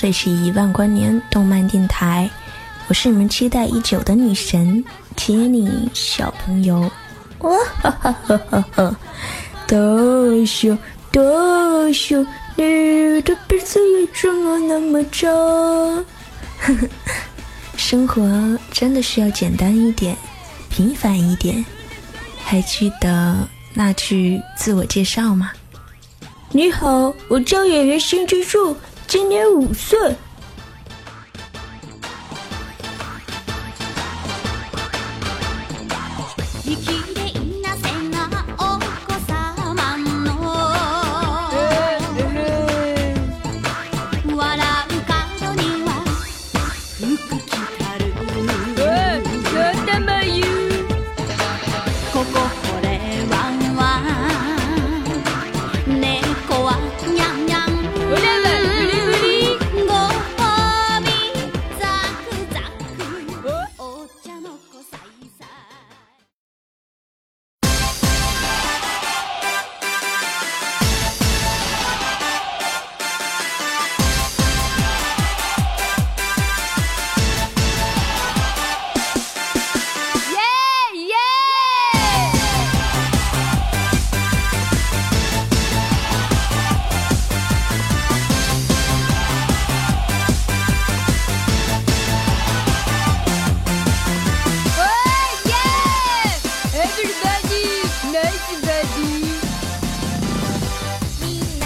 [0.00, 2.30] 这里是一万光年动漫电台，
[2.86, 4.84] 我是你们期待已久的女神
[5.16, 6.88] 杰尼小朋友。
[7.40, 7.50] 哇
[7.82, 8.96] 哈哈哈哈哈！
[9.66, 9.76] 大
[10.46, 10.78] 熊，
[11.10, 11.20] 大
[11.92, 15.28] 熊，你的鼻子为什么那么长？
[15.32, 16.88] 呵呵，
[17.76, 18.22] 生活
[18.70, 20.16] 真的需要简单一点，
[20.70, 21.64] 平凡一点。
[22.44, 23.36] 还记得
[23.74, 25.50] 那句自我介绍吗？
[26.52, 28.76] 你好，我叫演员新之助，
[29.08, 29.98] 今年五岁。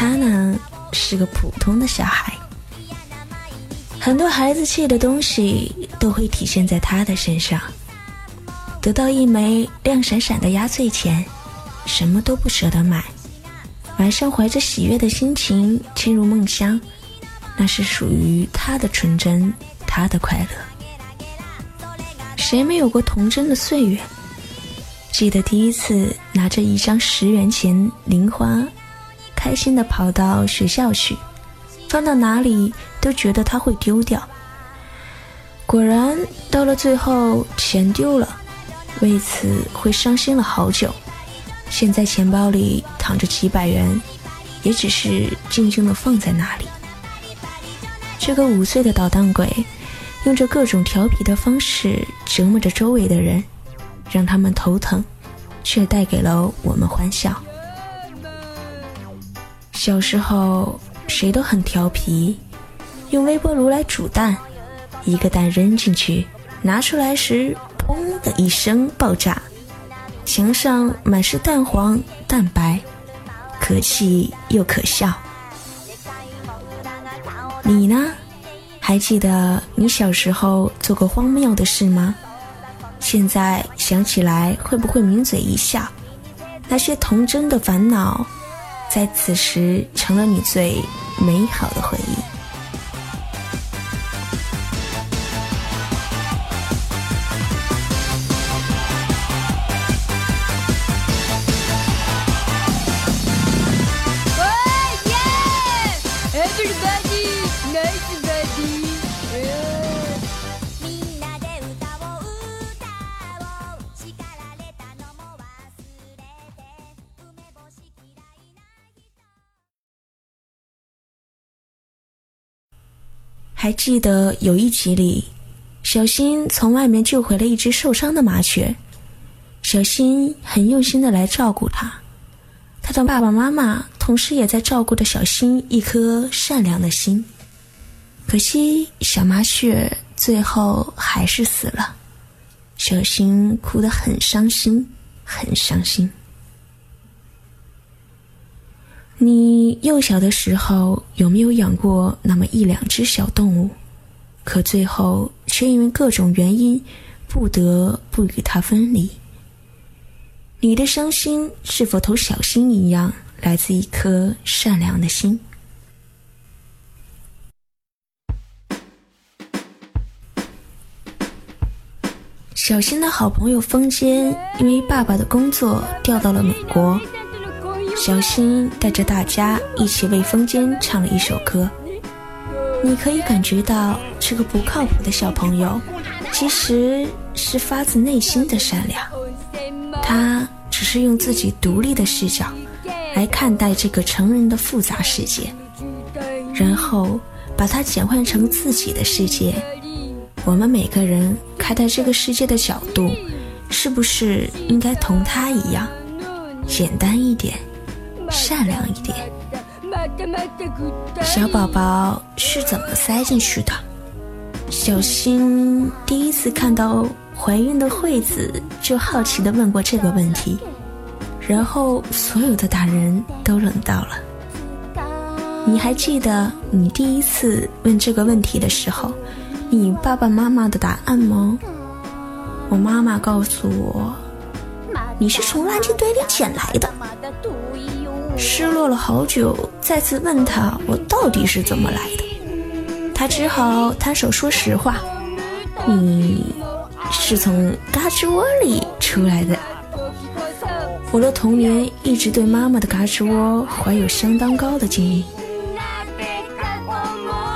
[0.00, 0.58] 他呢
[0.92, 2.32] 是个普通的小孩，
[4.00, 7.60] 很多孩子气的东西都会体现在他的身上。
[8.80, 11.22] 得到一枚亮闪闪的压岁钱，
[11.84, 13.04] 什么都不舍得买，
[13.98, 16.80] 晚上怀着喜悦的心情进入梦乡，
[17.58, 19.52] 那是属于他的纯真，
[19.86, 21.56] 他的快乐。
[22.38, 24.00] 谁没有过童真的岁月？
[25.12, 28.66] 记得第一次拿着一张十元钱零花。
[29.40, 31.16] 开心的跑到学校去，
[31.88, 34.22] 放到哪里都觉得他会丢掉。
[35.64, 36.14] 果然
[36.50, 38.28] 到了最后，钱丢了，
[39.00, 40.94] 为此会伤心了好久。
[41.70, 43.98] 现在钱包里躺着几百元，
[44.62, 46.66] 也只是静静的放在那里。
[48.18, 49.48] 这个五岁的捣蛋鬼，
[50.24, 53.42] 用着各种调皮的方式折磨着周围的人，
[54.10, 55.02] 让他们头疼，
[55.64, 57.34] 却带给了我们欢笑。
[59.80, 60.78] 小时候，
[61.08, 62.38] 谁都很调皮，
[63.08, 64.36] 用微波炉来煮蛋，
[65.06, 66.26] 一个蛋扔进去，
[66.60, 69.40] 拿出来时，砰的一声爆炸，
[70.26, 72.78] 墙上满是蛋黄、蛋白，
[73.58, 75.10] 可气又可笑。
[77.62, 78.12] 你呢？
[78.80, 82.14] 还记得你小时候做过荒谬的事吗？
[82.98, 85.82] 现在想起来，会不会抿嘴一笑？
[86.68, 88.26] 那些童真的烦恼。
[88.90, 90.82] 在此时，成了你最
[91.24, 92.19] 美好的回忆。
[123.62, 125.22] 还记得有一集里，
[125.82, 128.74] 小新从外面救回了一只受伤的麻雀，
[129.62, 131.92] 小新很用心的来照顾它，
[132.80, 137.22] 他的爸爸妈妈同时也在照顾着小新一颗善良的心。
[138.26, 141.94] 可惜小麻雀最后还是死了，
[142.78, 144.90] 小新哭得很伤心，
[145.22, 146.10] 很伤心。
[149.18, 153.68] 你幼小的时候有没有养过那么一两只小动物？
[154.42, 156.82] 可最后却因为各种原因
[157.28, 159.08] 不得不与它分离。
[160.60, 165.38] 你的伤心是否同小新一样，来自一颗善良的心？
[172.54, 177.00] 小新的好朋友风间因为爸爸的工作调到了美国。
[178.00, 181.68] 小新带着大家一起为风间唱了一首歌，
[182.82, 185.78] 你可以感觉到这个不靠谱的小朋友，
[186.32, 189.06] 其实是发自内心的善良。
[190.02, 192.46] 他只是用自己独立的视角
[193.14, 195.52] 来看待这个成人的复杂世界，
[196.54, 197.20] 然后
[197.54, 199.54] 把它简换成自己的世界。
[200.46, 203.10] 我们每个人看待这个世界的角度，
[203.68, 205.86] 是不是应该同他一样，
[206.66, 207.58] 简单一点？
[208.30, 209.30] 善良一点。
[211.22, 213.72] 小宝宝是怎么塞进去的？
[214.70, 217.04] 小新第一次看到
[217.36, 220.58] 怀孕的惠子，就好奇地问过这个问题，
[221.40, 224.10] 然后所有的大人都冷到了。
[225.66, 229.12] 你还记得你第一次问这个问题的时候，
[229.68, 231.58] 你爸爸妈妈的答案吗？
[232.68, 234.14] 我妈妈告诉我，
[235.18, 236.88] 你是从垃圾堆里捡来的。
[238.42, 242.24] 失落了好久，再次问他我到底是怎么来的，
[243.14, 244.96] 他只好摊手说实话
[245.86, 246.46] ：“你
[247.12, 249.54] 是从嘎吱窝里出来的。”
[251.12, 255.22] 我的童年一直对妈妈的嘎吱窝怀有相当高的敬意。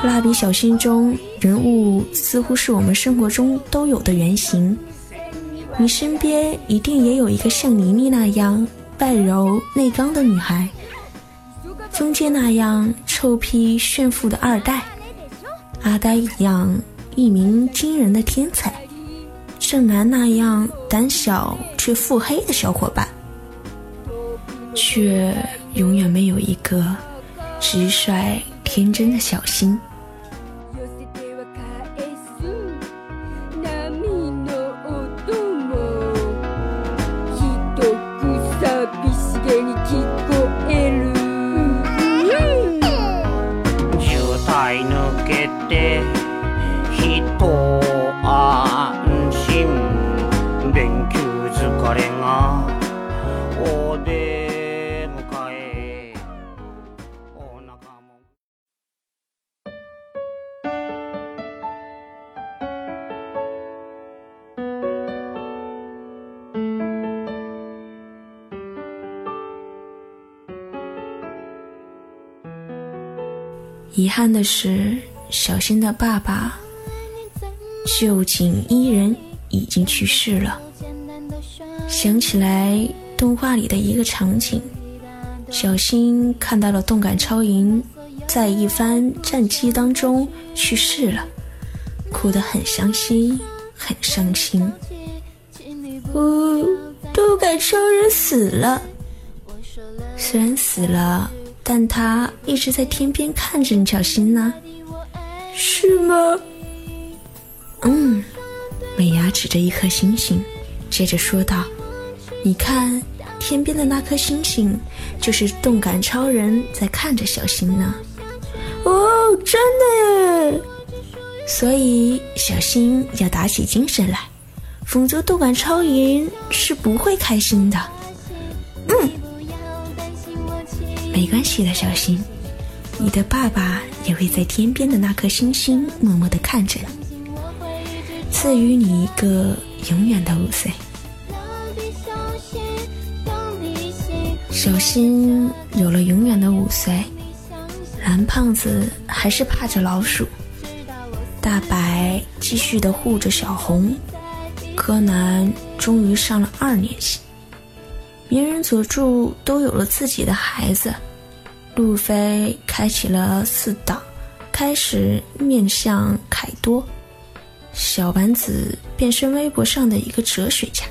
[0.03, 4.77] 蜡笔小新中人物似乎是我们生活中都有的原型，
[5.79, 8.67] 你身边一定也有一个像妮妮那样。
[8.99, 10.67] 外柔内刚的女孩，
[11.91, 14.83] 风间那样臭屁炫富的二代，
[15.83, 16.75] 阿呆一样
[17.15, 18.75] 一鸣惊人的天才，
[19.59, 23.07] 正南那样胆小却腹黑的小伙伴，
[24.75, 25.35] 却
[25.75, 26.97] 永远没有一个
[27.61, 29.79] 直率天真的小心。
[73.95, 74.97] 遗憾的是，
[75.31, 76.59] 小新的爸爸
[77.87, 79.15] 旧井伊人
[79.51, 80.61] 已经去世了。
[81.89, 84.61] 想起来动画里的一个场景，
[85.49, 87.81] 小新看到了动感超人，
[88.27, 91.25] 在一番战机当中去世了，
[92.11, 93.39] 哭得很伤心，
[93.77, 94.61] 很伤心。
[96.13, 96.67] 哦，
[97.13, 98.83] 动感超人死了，
[100.17, 101.31] 虽然死了。
[101.67, 104.53] 但他一直在天边看着你，小新呢，
[105.57, 106.39] 是吗？
[107.83, 108.23] 嗯，
[108.99, 110.45] 美伢指着一颗星星，
[110.91, 111.65] 接着说道
[112.45, 113.03] ：“你看，
[113.41, 114.79] 天边的那颗星星，
[115.21, 117.95] 就是动感超人在看着小新呢。”
[118.85, 120.61] 哦，真的耶！
[121.49, 124.21] 所以小新要打起精神来，
[124.85, 127.79] 否则动感超人是不会开心的。
[131.15, 132.19] 没关系的，小新，
[132.99, 139.57] 你的爸爸也会在天边的那颗星星默默的看着你，赐予你一个
[139.91, 140.73] 永远的五岁。
[144.51, 147.05] 小新有了永远的五岁，
[148.05, 150.27] 蓝胖子还是怕着老鼠，
[151.41, 153.95] 大白继续的护着小红，
[154.75, 157.21] 柯南终于上了二年级。
[158.29, 160.93] 鸣人佐助都有了自己的孩子，
[161.75, 164.01] 路飞开启了四档，
[164.51, 166.85] 开始面向凯多，
[167.73, 170.85] 小丸子变身微博上的一个哲学家，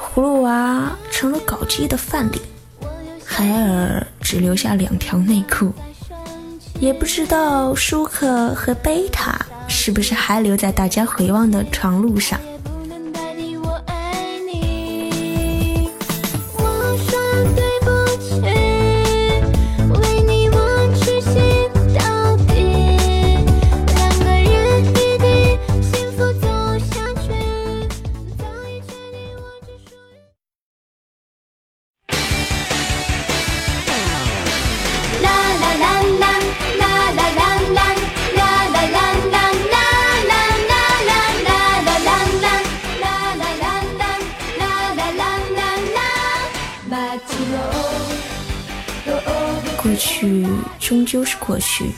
[0.00, 2.40] 葫芦娃成了搞基的范例，
[3.24, 5.72] 海尔只留下两条内裤，
[6.80, 12.40] 也不知道舒克和贝塔是不是还留在大家回望的长路上。
[50.04, 50.44] 去
[50.80, 51.92] 终究是过去，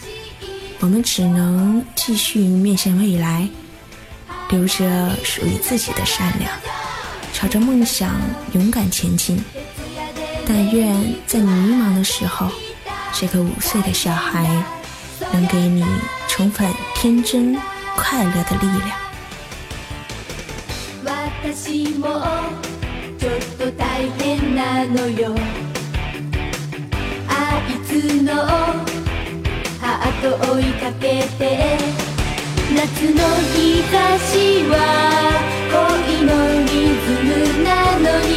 [0.80, 3.48] 我们只能继续面向未来，
[4.50, 6.50] 留着属于自己的善良，
[7.32, 8.20] 朝着梦想
[8.52, 9.42] 勇敢前进。
[10.46, 10.94] 但愿
[11.26, 12.50] 在你迷茫的时候，
[13.14, 14.62] 这个五岁的小孩
[15.32, 15.82] 能给你
[16.28, 17.56] 重返天真
[17.96, 18.98] 快乐的力量。
[24.94, 25.63] の
[29.80, 31.04] ハート追いかけ
[31.38, 31.42] て
[32.74, 32.80] 夏
[33.12, 33.20] の
[33.52, 34.32] 日差し
[34.68, 34.72] は
[35.70, 36.32] 恋の
[36.64, 36.68] リ
[37.04, 37.28] ズム
[37.64, 37.68] な
[37.98, 38.32] のに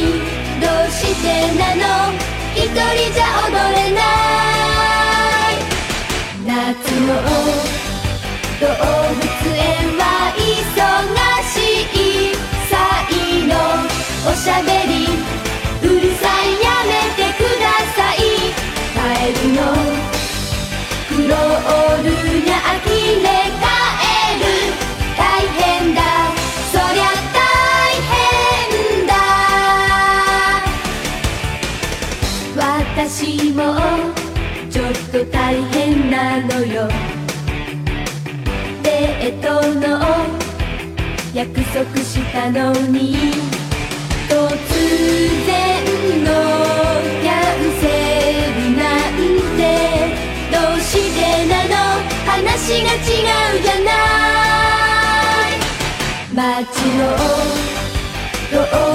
[0.60, 1.26] どうして
[1.58, 1.84] なの？
[2.56, 2.76] 一人
[3.14, 4.02] じゃ踊れな
[5.52, 5.56] い。
[6.46, 6.52] 夏
[7.02, 7.10] の
[8.60, 8.68] 動
[9.16, 9.37] 物
[42.52, 43.16] なのに
[44.30, 44.38] 突
[45.46, 45.52] 然
[46.24, 46.30] の
[47.22, 47.84] キャンセ
[48.56, 49.14] ルなん
[49.58, 49.60] て
[50.50, 51.76] どうしてなの
[52.26, 53.92] 話が違うじゃな
[58.72, 58.87] い